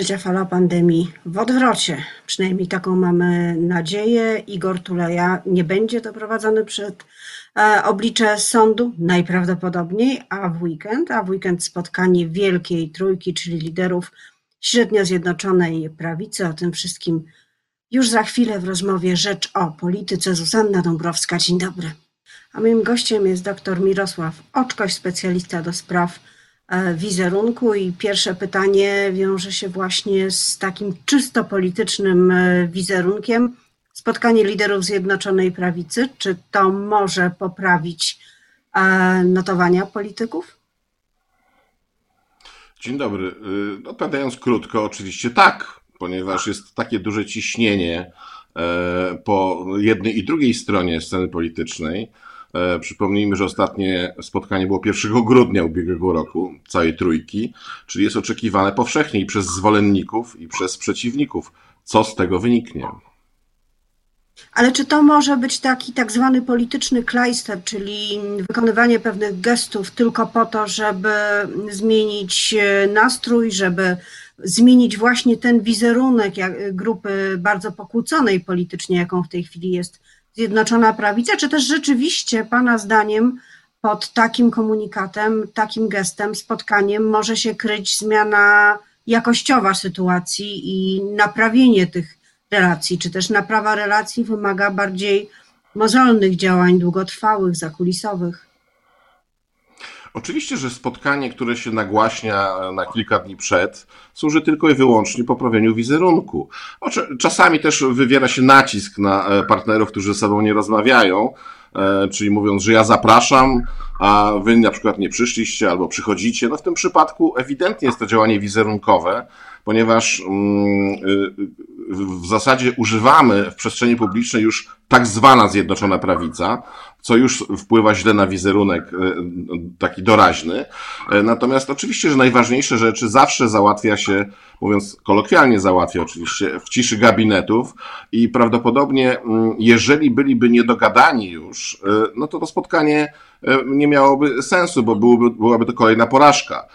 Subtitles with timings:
[0.00, 2.04] trzecia fala pandemii w odwrocie.
[2.26, 4.42] Przynajmniej taką mamy nadzieję.
[4.46, 7.04] Igor Tuleja nie będzie doprowadzony przed
[7.58, 14.12] e, oblicze sądu, najprawdopodobniej, a w weekend, a w weekend spotkanie Wielkiej Trójki, czyli liderów
[14.60, 16.46] średnio Zjednoczonej Prawicy.
[16.46, 17.24] O tym wszystkim
[17.90, 20.34] już za chwilę w rozmowie Rzecz o Polityce.
[20.34, 21.90] Zuzanna Dąbrowska, dzień dobry.
[22.52, 26.20] A moim gościem jest dr Mirosław Oczkoś, specjalista do spraw
[26.94, 33.56] wizerunku i pierwsze pytanie wiąże się właśnie z takim czysto politycznym e, wizerunkiem.
[33.92, 38.18] Spotkanie liderów Zjednoczonej Prawicy, czy to może poprawić
[38.74, 40.56] e, notowania polityków?
[42.80, 43.34] Dzień dobry.
[43.86, 48.12] Odpowiadając krótko, oczywiście tak, ponieważ jest takie duże ciśnienie
[49.24, 52.29] po jednej i drugiej stronie sceny politycznej E,
[52.80, 57.52] przypomnijmy, że ostatnie spotkanie było 1 grudnia ubiegłego roku, całej trójki,
[57.86, 61.52] czyli jest oczekiwane powszechnie i przez zwolenników, i przez przeciwników.
[61.84, 62.88] Co z tego wyniknie?
[64.52, 70.26] Ale czy to może być taki tak zwany polityczny klejster, czyli wykonywanie pewnych gestów tylko
[70.26, 71.12] po to, żeby
[71.70, 73.96] zmienić e, nastrój, żeby
[74.38, 76.34] zmienić właśnie ten wizerunek
[76.72, 80.00] grupy bardzo pokłóconej politycznie, jaką w tej chwili jest
[80.34, 83.40] Zjednoczona Prawica, czy też rzeczywiście Pana zdaniem
[83.80, 92.18] pod takim komunikatem, takim gestem, spotkaniem może się kryć zmiana jakościowa sytuacji i naprawienie tych
[92.50, 95.30] relacji, czy też naprawa relacji wymaga bardziej
[95.74, 98.49] mozolnych działań, długotrwałych, zakulisowych?
[100.14, 105.74] Oczywiście, że spotkanie, które się nagłaśnia na kilka dni przed, służy tylko i wyłącznie poprawieniu
[105.74, 106.48] wizerunku.
[107.18, 111.32] Czasami też wywiera się nacisk na e, partnerów, którzy ze sobą nie rozmawiają,
[111.76, 113.62] e, czyli mówiąc, że ja zapraszam,
[114.00, 116.48] a wy na przykład nie przyszliście albo przychodzicie.
[116.48, 119.26] No w tym przypadku ewidentnie jest to działanie wizerunkowe,
[119.64, 121.34] ponieważ mm, y,
[121.90, 126.62] w zasadzie używamy w przestrzeni publicznej już tak zwana Zjednoczona Prawica,
[127.00, 128.96] co już wpływa źle na wizerunek e,
[129.78, 130.64] taki doraźny.
[131.10, 134.26] E, natomiast oczywiście, że najważniejsze rzeczy zawsze załatwia się,
[134.60, 137.74] mówiąc kolokwialnie załatwia oczywiście, w ciszy gabinetów
[138.12, 143.12] i prawdopodobnie mm, jeżeli byliby niedogadani już, e, no to to spotkanie
[143.66, 146.66] nie miałoby sensu, bo byłoby, byłaby to kolejna porażka.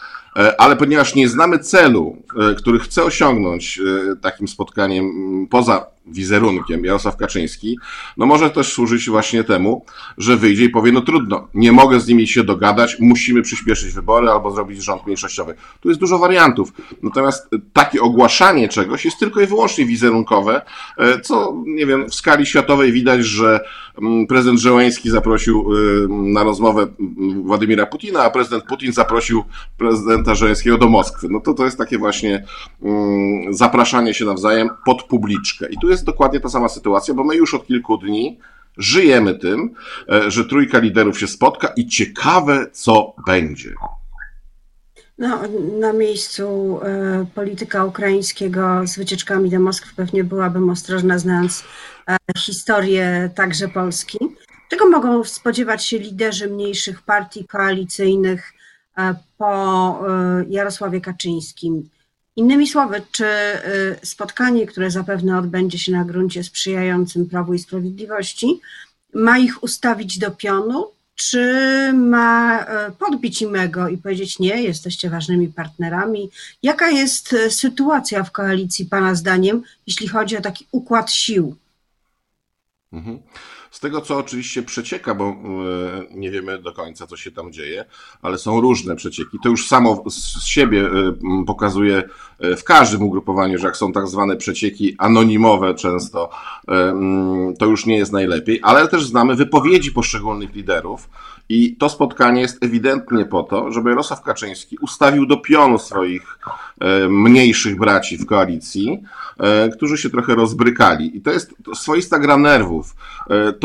[0.58, 2.18] Ale ponieważ nie znamy celu,
[2.58, 3.82] który chce osiągnąć
[4.22, 5.12] takim spotkaniem
[5.50, 7.78] poza wizerunkiem Jarosław Kaczyński,
[8.18, 9.86] no może też służyć właśnie temu,
[10.18, 14.30] że wyjdzie i powie, no trudno, nie mogę z nimi się dogadać, musimy przyspieszyć wybory
[14.30, 15.56] albo zrobić rząd mniejszościowy.
[15.80, 16.74] Tu jest dużo wariantów.
[17.04, 20.62] Natomiast takie ogłaszanie czegoś jest tylko i wyłącznie wizerunkowe,
[21.24, 23.60] co, nie wiem, w skali światowej widać, że
[24.02, 25.70] mm, prezydent Żeleński zaprosił
[26.10, 26.88] na rozmowę
[27.44, 29.44] Władimira Putina, a prezydent Putin zaprosił
[29.78, 31.28] prezydenta Żeleńskiego do Moskwy.
[31.30, 32.46] No to to jest takie właśnie
[32.82, 35.68] mm, zapraszanie się nawzajem pod publiczkę.
[35.72, 38.40] I tu jest jest dokładnie ta sama sytuacja, bo my już od kilku dni
[38.78, 39.74] żyjemy tym,
[40.10, 43.74] e, że trójka liderów się spotka i ciekawe, co będzie.
[45.18, 45.42] No,
[45.80, 51.64] na miejscu e, polityka ukraińskiego z wycieczkami do Moskwy pewnie byłabym ostrożna, znając
[52.08, 54.18] e, historię także Polski.
[54.70, 58.54] Czego mogą spodziewać się liderzy mniejszych partii koalicyjnych
[58.98, 60.04] e, po
[60.50, 61.90] Jarosławie Kaczyńskim?
[62.36, 68.60] Innymi słowy, czy y, spotkanie, które zapewne odbędzie się na gruncie sprzyjającym Prawu i Sprawiedliwości,
[69.14, 71.44] ma ich ustawić do pionu, czy
[71.94, 76.30] ma y, podbić im ego i powiedzieć nie, jesteście ważnymi partnerami?
[76.64, 81.56] Jaka jest y, sytuacja w koalicji Pana zdaniem, jeśli chodzi o taki układ sił?
[82.94, 83.20] Mhm.
[83.76, 85.36] Z tego, co oczywiście przecieka, bo e,
[86.12, 87.86] nie wiemy do końca, co się tam dzieje,
[88.22, 89.38] ale są różne przecieki.
[89.44, 92.04] To już samo z siebie e, pokazuje
[92.40, 96.30] e, w każdym ugrupowaniu, że jak są tak zwane przecieki anonimowe często,
[97.60, 101.10] to już nie jest najlepiej, ale też znamy wypowiedzi poszczególnych liderów
[101.50, 106.40] i to spotkanie jest ewidentnie po to, żeby Jarosław Kaczyński ustawił do pionu swoich
[107.10, 109.04] mniejszych braci w koalicji,
[109.74, 111.18] którzy się trochę rozbrykali.
[111.18, 112.96] I to jest swoista gra nerwów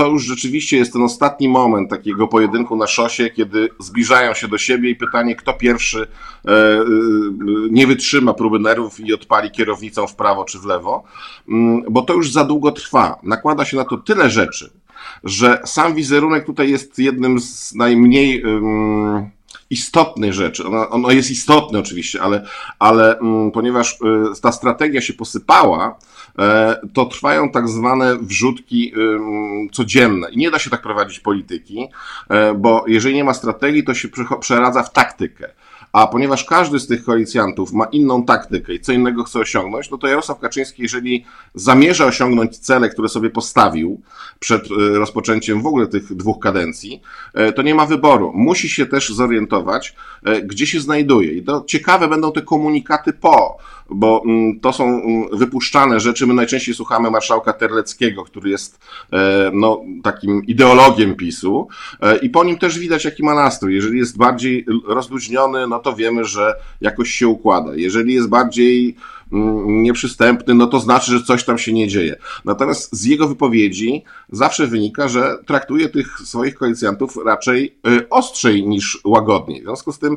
[0.00, 4.58] to już rzeczywiście jest ten ostatni moment takiego pojedynku na szosie, kiedy zbliżają się do
[4.58, 6.06] siebie i pytanie, kto pierwszy
[6.44, 6.85] e, e,
[7.70, 11.05] nie wytrzyma próby nerwów i odpali kierownicą w prawo czy w lewo,
[11.49, 13.19] mm, bo to już za długo trwa.
[13.23, 14.70] Nakłada się na to tyle rzeczy,
[15.25, 18.43] że sam wizerunek tutaj jest jednym z najmniej
[19.70, 20.67] istotnych rzeczy.
[20.67, 22.47] Ono, ono jest istotne oczywiście, ale,
[22.79, 25.99] ale mm, ponieważ y, ta strategia się posypała,
[26.94, 28.93] to trwają tak zwane wrzutki
[29.73, 31.88] codzienne i nie da się tak prowadzić polityki,
[32.29, 34.09] e, bo jeżeli nie ma strategii, to się
[34.41, 35.49] przeradza w taktykę.
[35.93, 39.99] A ponieważ każdy z tych koalicjantów ma inną taktykę i co innego chce osiągnąć, no
[39.99, 41.25] to Jarosław Kaczyński, jeżeli
[41.55, 44.01] zamierza osiągnąć cele, które sobie postawił
[44.39, 47.01] przed e, rozpoczęciem w ogóle tych dwóch kadencji,
[47.35, 48.33] e, to nie ma wyboru.
[48.35, 49.95] Musi się też zorientować,
[50.25, 51.33] e, gdzie się znajduje.
[51.33, 53.57] I to ciekawe będą te komunikaty po,
[53.91, 56.27] bo mm, to są mm, wypuszczane rzeczy.
[56.27, 58.79] My najczęściej słuchamy marszałka Terleckiego, który jest
[59.53, 61.69] no, takim ideologiem PiSu
[62.23, 63.75] i po nim też widać, jaki ma nastrój.
[63.75, 67.75] Jeżeli jest bardziej rozluźniony, no to wiemy, że jakoś się układa.
[67.75, 68.97] Jeżeli jest bardziej
[69.33, 72.17] mm, nieprzystępny, no to znaczy, że coś tam się nie dzieje.
[72.45, 79.01] Natomiast z jego wypowiedzi zawsze wynika, że traktuje tych swoich koalicjantów raczej y, ostrzej niż
[79.05, 79.61] łagodniej.
[79.61, 80.17] W związku z tym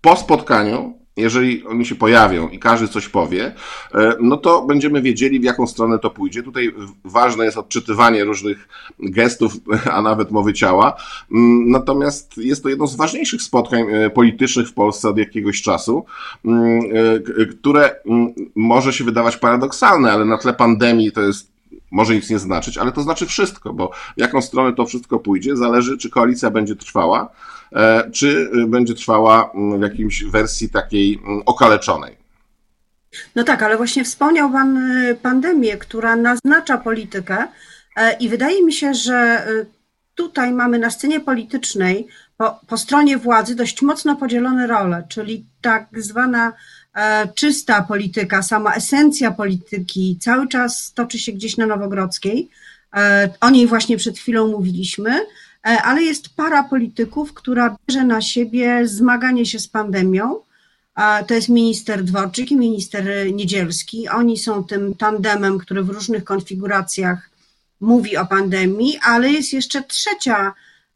[0.00, 3.54] po spotkaniu jeżeli oni się pojawią i każdy coś powie,
[3.94, 6.42] e, no to będziemy wiedzieli, w jaką stronę to pójdzie.
[6.42, 6.74] Tutaj
[7.04, 8.68] ważne jest odczytywanie różnych
[8.98, 9.52] gestów,
[9.94, 10.96] a nawet mowy ciała.
[11.32, 16.04] Mm, natomiast jest to jedno z ważniejszych spotkań e, politycznych w Polsce od jakiegoś czasu,
[16.44, 16.80] mm,
[17.40, 21.52] e, które mm, może się wydawać paradoksalne, ale na tle pandemii to jest
[21.90, 25.56] może nic nie znaczyć, ale to znaczy wszystko, bo w jaką stronę to wszystko pójdzie,
[25.56, 27.28] zależy, czy koalicja będzie trwała,
[28.12, 32.22] czy będzie trwała mm, w jakimś wersji takiej mm, okaleczonej.
[33.36, 37.48] No tak, ale właśnie wspomniał Pan y, pandemię, która naznacza politykę
[37.96, 39.66] e, i wydaje mi się, że y,
[40.14, 45.86] tutaj mamy na scenie politycznej po, po stronie władzy dość mocno podzielone role, czyli tak
[45.96, 46.52] zwana
[46.94, 52.50] e, czysta polityka, sama esencja polityki cały czas toczy się gdzieś na Nowogrodzkiej.
[53.40, 55.26] O niej właśnie przed chwilą mówiliśmy.
[55.66, 60.40] E, ale jest para polityków, która bierze na siebie zmaganie się z pandemią.
[61.26, 64.08] To jest minister Dworczyk i minister Niedzielski.
[64.08, 67.30] Oni są tym tandemem, który w różnych konfiguracjach
[67.80, 70.52] mówi o pandemii, ale jest jeszcze trzecia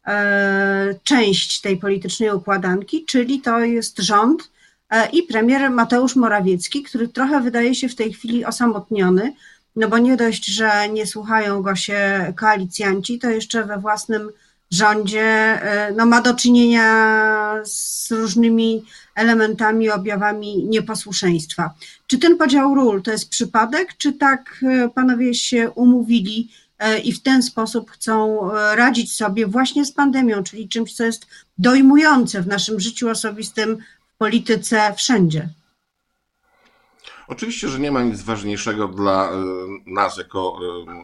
[0.06, 4.50] e, część tej politycznej układanki, czyli to jest rząd
[4.90, 9.32] e, i premier Mateusz Morawiecki, który trochę wydaje się w tej chwili osamotniony,
[9.76, 14.30] no bo nie dość, że nie słuchają go się koalicjanci, to jeszcze we własnym
[14.70, 18.84] rządzie e, no, ma do czynienia z różnymi
[19.14, 21.74] elementami, objawami nieposłuszeństwa.
[22.06, 27.12] Czy ten podział ról to jest przypadek, czy tak e, panowie się umówili e, i
[27.12, 31.26] w ten sposób chcą radzić sobie właśnie z pandemią, czyli czymś, co jest
[31.58, 33.76] dojmujące w naszym życiu osobistym,
[34.14, 35.48] w polityce, wszędzie?
[37.28, 39.34] Oczywiście, że nie ma nic ważniejszego dla e,
[39.86, 40.58] nas jako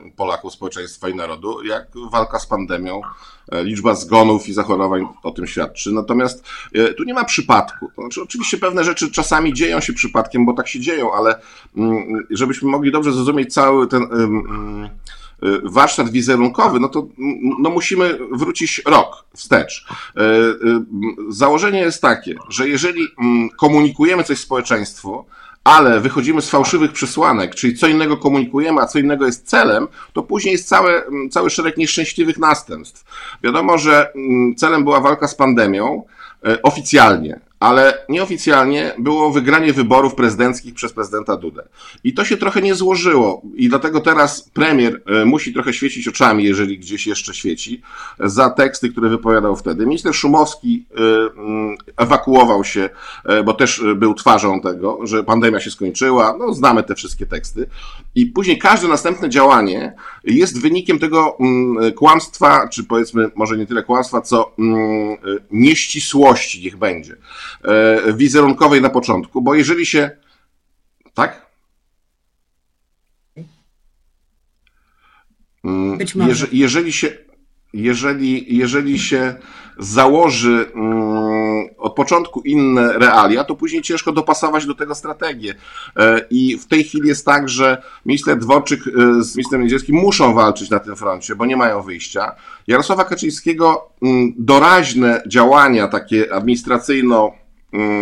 [0.07, 3.01] e, Polaków, społeczeństwa i narodu, jak walka z pandemią.
[3.53, 5.93] E, liczba zgonów i zachorowań o tym świadczy.
[5.93, 6.45] Natomiast
[6.97, 7.91] tu nie ma przypadku.
[7.99, 11.41] Znaczy, oczywiście pewne rzeczy czasami dzieją się przypadkiem, bo tak się dzieją, ale
[11.77, 14.89] mm, żebyśmy mogli dobrze zrozumieć cały ten mm,
[15.63, 17.07] warsztat wizerunkowy, no to
[17.59, 19.87] no musimy wrócić rok wstecz.
[21.29, 25.25] Założenie jest takie, że jeżeli mm, komunikujemy coś społeczeństwu,
[25.65, 30.23] ale wychodzimy z fałszywych przesłanek, czyli co innego komunikujemy, a co innego jest celem, to
[30.23, 33.05] później jest cały, mm, cały szereg nieszczęśliwych następstw.
[33.43, 36.05] Wiadomo, że mm, celem była walka z pandemią
[36.47, 41.69] e, oficjalnie, ale nieoficjalnie było wygranie wyborów prezydenckich przez prezydenta Dudę.
[42.05, 43.43] I to się trochę nie złożyło.
[43.55, 47.83] I dlatego teraz premier e, musi trochę świecić oczami, jeżeli gdzieś jeszcze świeci,
[48.21, 49.87] za teksty, które wypowiadał wtedy.
[49.87, 52.91] Minister Szumowski e, mm, ewakuował się,
[53.25, 56.37] e, bo też był twarzą tego, że pandemia się skończyła.
[56.39, 57.67] No, znamy te wszystkie teksty.
[58.15, 59.93] I później każde następne działanie
[60.25, 65.17] jest wynikiem tego mm, kłamstwa, czy powiedzmy, może nie tyle kłamstwa, co mm,
[65.51, 67.17] nieścisłości, niech będzie.
[67.65, 70.11] E, wizerunkowej na początku, bo jeżeli się.
[71.15, 71.47] Tak?
[75.65, 76.29] Mm, Być może.
[76.29, 77.13] Jeżeli, jeżeli się.
[77.75, 79.35] Jeżeli, jeżeli się
[79.79, 85.55] założy mm, od początku inne realia, to później ciężko dopasować do tego strategię.
[85.97, 90.35] E, I w tej chwili jest tak, że minister Dworczyk e, z ministrem Niedzielskim muszą
[90.35, 92.33] walczyć na tym froncie, bo nie mają wyjścia.
[92.67, 97.42] Jarosława Kaczyńskiego mm, doraźne działania takie administracyjno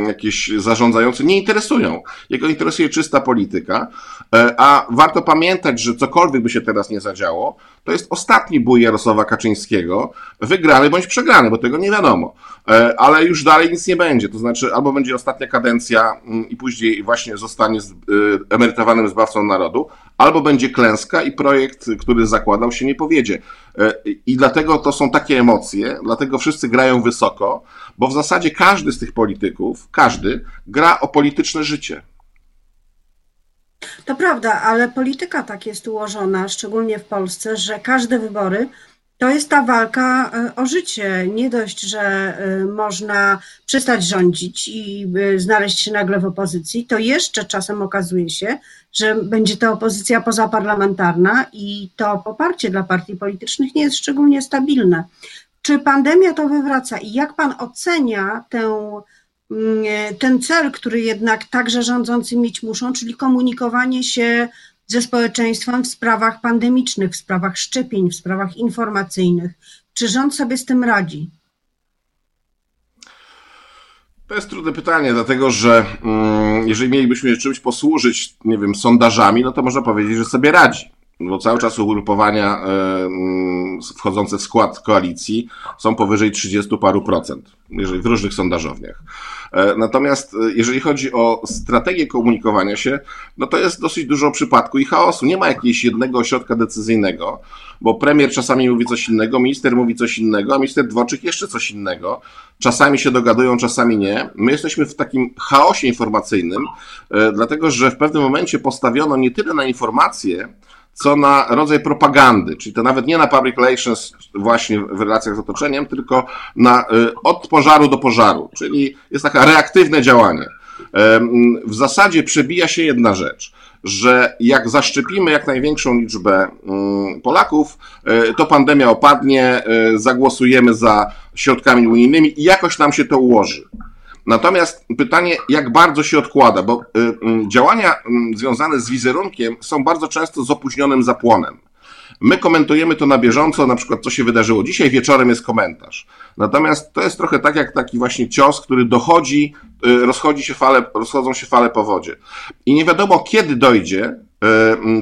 [0.06, 2.02] jakieś zarządzające nie interesują.
[2.30, 3.86] Jego interesuje czysta polityka,
[4.34, 8.82] e, a warto pamiętać, że cokolwiek by się teraz nie zadziało, to jest ostatni bój
[8.82, 12.34] Jarosława Kaczyńskiego, wygrany bądź przegrany, bo tego nie wiadomo.
[12.68, 16.56] E, ale już dalej nic nie będzie, to znaczy albo będzie ostatnia kadencja mm, i
[16.56, 17.82] później właśnie zostanie e,
[18.54, 19.88] emerytowanym zbawcą narodu,
[20.20, 23.38] albo będzie klęska i projekt, który zakładał się nie powiedzie.
[24.26, 27.62] I dlatego to są takie emocje, dlatego wszyscy grają wysoko,
[27.98, 32.02] bo w zasadzie każdy z tych polityków, każdy, gra o polityczne życie.
[34.04, 38.68] To prawda, ale polityka tak jest ułożona, szczególnie w Polsce, że każde wybory
[39.20, 41.28] To jest ta walka e, o życie.
[41.34, 46.98] Nie dość, że e, można przestać rządzić i e, znaleźć się nagle w opozycji, to
[46.98, 48.58] jeszcze czasem okazuje się,
[48.92, 55.04] że będzie to opozycja pozaparlamentarna i to poparcie dla partii politycznych nie jest szczególnie stabilne.
[55.62, 59.02] Czy pandemia to wywraca i jak pan ocenia tę,
[59.50, 59.84] mm,
[60.18, 64.48] ten cel, który jednak także rządzący mieć muszą, czyli komunikowanie się
[64.90, 69.52] ze społeczeństwem w sprawach pandemicznych, w sprawach szczepień, w sprawach informacyjnych.
[69.94, 71.30] Czy rząd sobie z tym radzi?
[74.26, 79.52] To jest trudne pytanie, dlatego że mm, jeżeli mielibyśmy czymś posłużyć, nie wiem, sondażami, no
[79.52, 80.90] to można powiedzieć, że sobie radzi.
[81.20, 85.48] Bo cały czas ugrupowania y, y, wchodzące w skład koalicji
[85.78, 89.02] są powyżej 30 paru procent, jeżeli w różnych sondażowniach.
[89.52, 93.00] E, natomiast e, jeżeli chodzi o strategię komunikowania się,
[93.38, 95.26] no to jest dosyć dużo przypadku i chaosu.
[95.26, 97.40] Nie ma jakiegoś jednego ośrodka decyzyjnego,
[97.80, 101.70] bo premier czasami mówi coś innego, minister mówi coś innego, a minister Dworczyk jeszcze coś
[101.70, 102.20] innego.
[102.58, 104.30] Czasami się dogadują, czasami nie.
[104.34, 106.64] My jesteśmy w takim chaosie informacyjnym,
[107.10, 110.48] e, dlatego że w pewnym momencie postawiono nie tyle na informacje,
[111.02, 115.38] co na rodzaj propagandy, czyli to nawet nie na public relations właśnie w relacjach z
[115.38, 116.26] otoczeniem, tylko
[116.56, 116.84] na y,
[117.24, 120.46] od pożaru do pożaru, czyli jest takie reaktywne działanie.
[121.66, 123.52] W zasadzie przebija się jedna rzecz,
[123.84, 127.78] że jak zaszczepimy jak największą liczbę mm, Polaków,
[128.30, 129.62] y, to pandemia opadnie,
[129.94, 133.62] y, zagłosujemy za środkami unijnymi i jakoś nam się to ułoży.
[134.26, 137.14] Natomiast pytanie, jak bardzo się odkłada, bo y, y,
[137.48, 141.58] działania y, związane z wizerunkiem są bardzo często z opóźnionym zapłonem.
[142.20, 144.62] My komentujemy to na bieżąco, na przykład co się wydarzyło.
[144.62, 146.06] Dzisiaj wieczorem jest komentarz.
[146.36, 151.32] Natomiast to jest trochę tak jak taki właśnie cios, który dochodzi, rozchodzi się fale, rozchodzą
[151.32, 152.16] się fale po wodzie.
[152.66, 154.16] I nie wiadomo kiedy dojdzie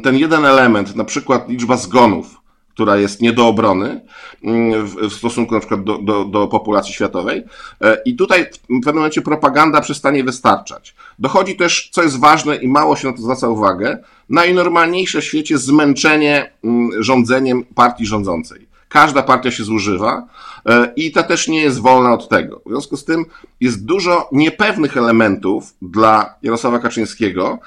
[0.02, 2.37] ten jeden element, na przykład liczba zgonów,
[2.78, 4.00] która jest nie do obrony
[4.44, 7.44] mm, w stosunku na przykład do, do, do populacji światowej.
[7.80, 10.94] E, I tutaj w pewnym momencie propaganda przestanie wystarczać.
[11.18, 15.58] Dochodzi też, co jest ważne i mało się na to zwraca uwagę, najnormalniejsze w świecie
[15.58, 18.68] zmęczenie mm, rządzeniem partii rządzącej.
[18.88, 20.26] Każda partia się zużywa
[20.66, 22.60] e, i ta też nie jest wolna od tego.
[22.66, 23.24] W związku z tym
[23.60, 27.58] jest dużo niepewnych elementów dla Jarosława Kaczyńskiego,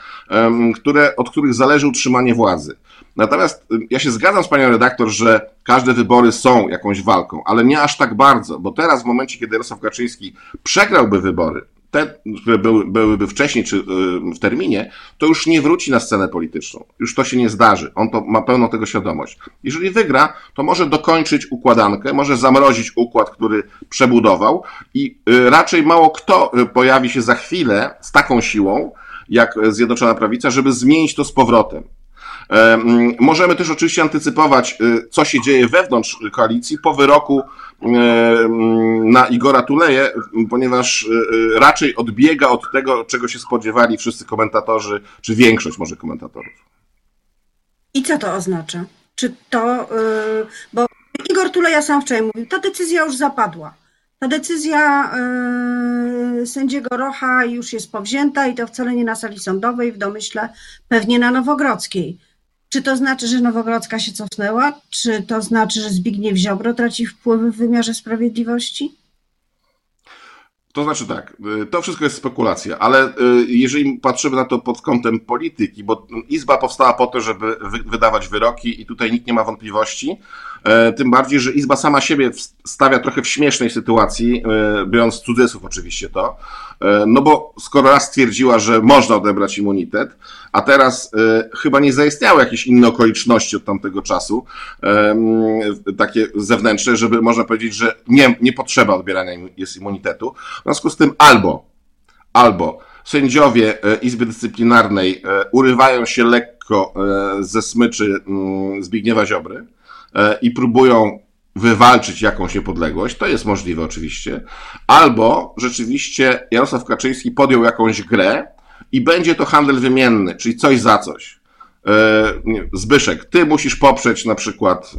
[0.76, 2.76] które, od których zależy utrzymanie władzy.
[3.16, 7.66] Natomiast y, ja się zgadzam z panią redaktor, że każde wybory są jakąś walką, ale
[7.66, 12.58] nie aż tak bardzo, bo teraz w momencie, kiedy Jarosław Kaczyński przegrałby wybory, te, które
[12.58, 13.82] były, byłyby wcześniej czy y,
[14.36, 16.84] w terminie, to już nie wróci na scenę polityczną.
[17.00, 17.92] Już to się nie zdarzy.
[17.96, 19.38] On to ma pełną tego świadomość.
[19.64, 24.64] Jeżeli wygra, to może dokończyć układankę, może zamrozić układ, który przebudował
[24.94, 28.92] i y, raczej mało kto pojawi się za chwilę z taką siłą,
[29.30, 31.84] jak Zjednoczona Prawica, żeby zmienić to z powrotem.
[33.20, 37.42] Możemy też oczywiście antycypować, y, co się dzieje wewnątrz koalicji po wyroku
[39.04, 40.12] na Igora Tuleje,
[40.50, 45.96] ponieważ y, y, raczej odbiega od tego, czego się spodziewali wszyscy komentatorzy, czy większość może
[45.96, 46.54] komentatorów.
[47.94, 48.86] I co to oznacza?
[49.16, 49.90] Czy to,
[50.74, 50.86] bo
[51.30, 53.74] Igor Tuleja sam wczoraj mówił, ta decyzja już zapadła.
[54.20, 55.12] Ta decyzja
[56.46, 60.50] sędziego Rocha już jest powzięta i to wcale nie na sali sądowej, w domyśle
[60.88, 62.18] pewnie na Nowogrodzkiej.
[62.72, 64.82] Czy to znaczy, że Nowogrodzka się cofnęła?
[64.90, 68.96] Czy to znaczy, że Zbigniew Ziobro traci wpływy w wymiarze sprawiedliwości?
[70.74, 73.14] To znaczy tak, y, to wszystko jest spekulacja, ale y,
[73.48, 78.82] jeżeli patrzymy na to pod kątem polityki, bo Izba powstała po to, żeby wydawać wyroki
[78.82, 80.18] i tutaj nikt nie ma wątpliwości,
[80.64, 82.32] e, tym bardziej, że Izba sama siebie
[82.66, 86.38] stawia trochę w śmiesznej sytuacji, e, biorąc cudzysłów oczywiście to,
[86.82, 90.18] e, no bo skoro raz stwierdziła, że można odebrać immunitet,
[90.52, 91.12] a teraz
[91.62, 94.46] chyba nie zaistniały jakieś inne okoliczności od tamtego czasu,
[95.98, 100.98] takie zewnętrzne, żeby można powiedzieć, że nie, nie potrzeba odbierania jest immunitetu, w związku z
[100.98, 101.66] tym albo,
[102.34, 106.94] albo sędziowie e, Izby Dyscyplinarnej e, urywają się lekko
[107.40, 109.66] e, ze smyczy mm, Zbigniewa Ziobry
[110.42, 111.20] i próbują
[111.56, 114.44] wywalczyć jakąś niepodległość, to jest możliwe oczywiście,
[114.88, 118.48] albo rzeczywiście Jarosław Kaczyński podjął jakąś grę
[118.92, 121.41] i będzie to handel wymienny, czyli coś za coś.
[122.74, 124.96] Zbyszek, ty musisz poprzeć na przykład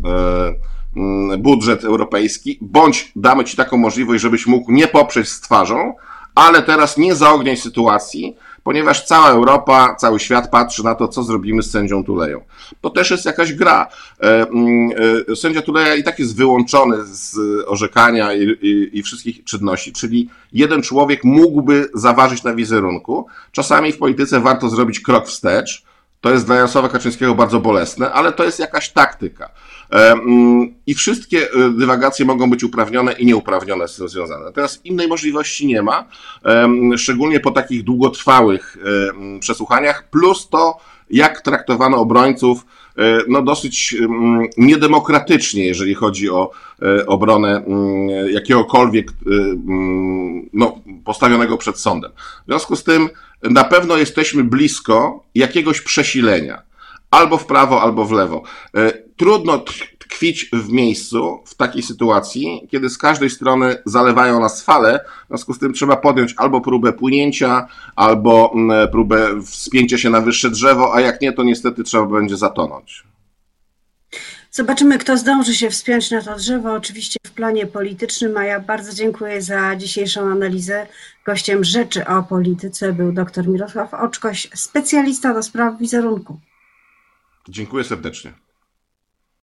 [0.96, 5.94] Mm, budżet europejski, bądź damy Ci taką możliwość, żebyś mógł nie poprzeć z twarzą,
[6.34, 11.62] ale teraz nie zaogniaj sytuacji, ponieważ cała Europa, cały świat patrzy na to, co zrobimy
[11.62, 12.40] z sędzią Tuleją.
[12.80, 13.88] To też jest jakaś gra.
[14.20, 14.90] E, mm,
[15.30, 20.28] e, sędzia Tuleja i tak jest wyłączony z orzekania i, i, i wszystkich czynności, czyli
[20.52, 23.26] jeden człowiek mógłby zaważyć na wizerunku.
[23.52, 25.91] Czasami w polityce warto zrobić krok wstecz.
[26.22, 29.50] To jest dla Jarosława Kaczyńskiego bardzo bolesne, ale to jest jakaś taktyka.
[29.92, 34.52] Mm, i wszystkie dywagacje mogą być uprawnione i nieuprawnione z tym związane.
[34.52, 36.04] Teraz innej możliwości nie ma,
[36.96, 38.76] szczególnie po takich długotrwałych
[39.40, 40.78] przesłuchaniach, plus to,
[41.10, 42.64] jak traktowano obrońców,
[42.98, 46.50] E, no dosyć mm, niedemokratycznie, jeżeli chodzi o
[46.82, 52.10] e, obronę mm, jakiegokolwiek e, mm, no, postawionego przed sądem.
[52.42, 53.08] W związku z tym
[53.42, 56.62] na pewno jesteśmy blisko jakiegoś przesilenia.
[57.12, 58.42] Albo w prawo, albo w lewo.
[59.16, 59.64] Trudno
[59.98, 65.54] tkwić w miejscu w takiej sytuacji, kiedy z każdej strony zalewają nas fale, w związku
[65.54, 67.66] z tym trzeba podjąć albo próbę płynięcia,
[67.96, 72.36] albo mm, próbę wspięcia się na wyższe drzewo, a jak nie, to niestety trzeba będzie
[72.36, 73.04] zatonąć.
[74.50, 76.72] Zobaczymy, kto zdąży się wspiąć na to drzewo.
[76.72, 80.86] Oczywiście w planie politycznym, a ja bardzo dziękuję za dzisiejszą analizę.
[81.26, 86.40] Gościem Rzeczy o Polityce był dr Mirosław Oczkoś, specjalista do spraw wizerunku.
[87.48, 88.32] Dziękuję serdecznie.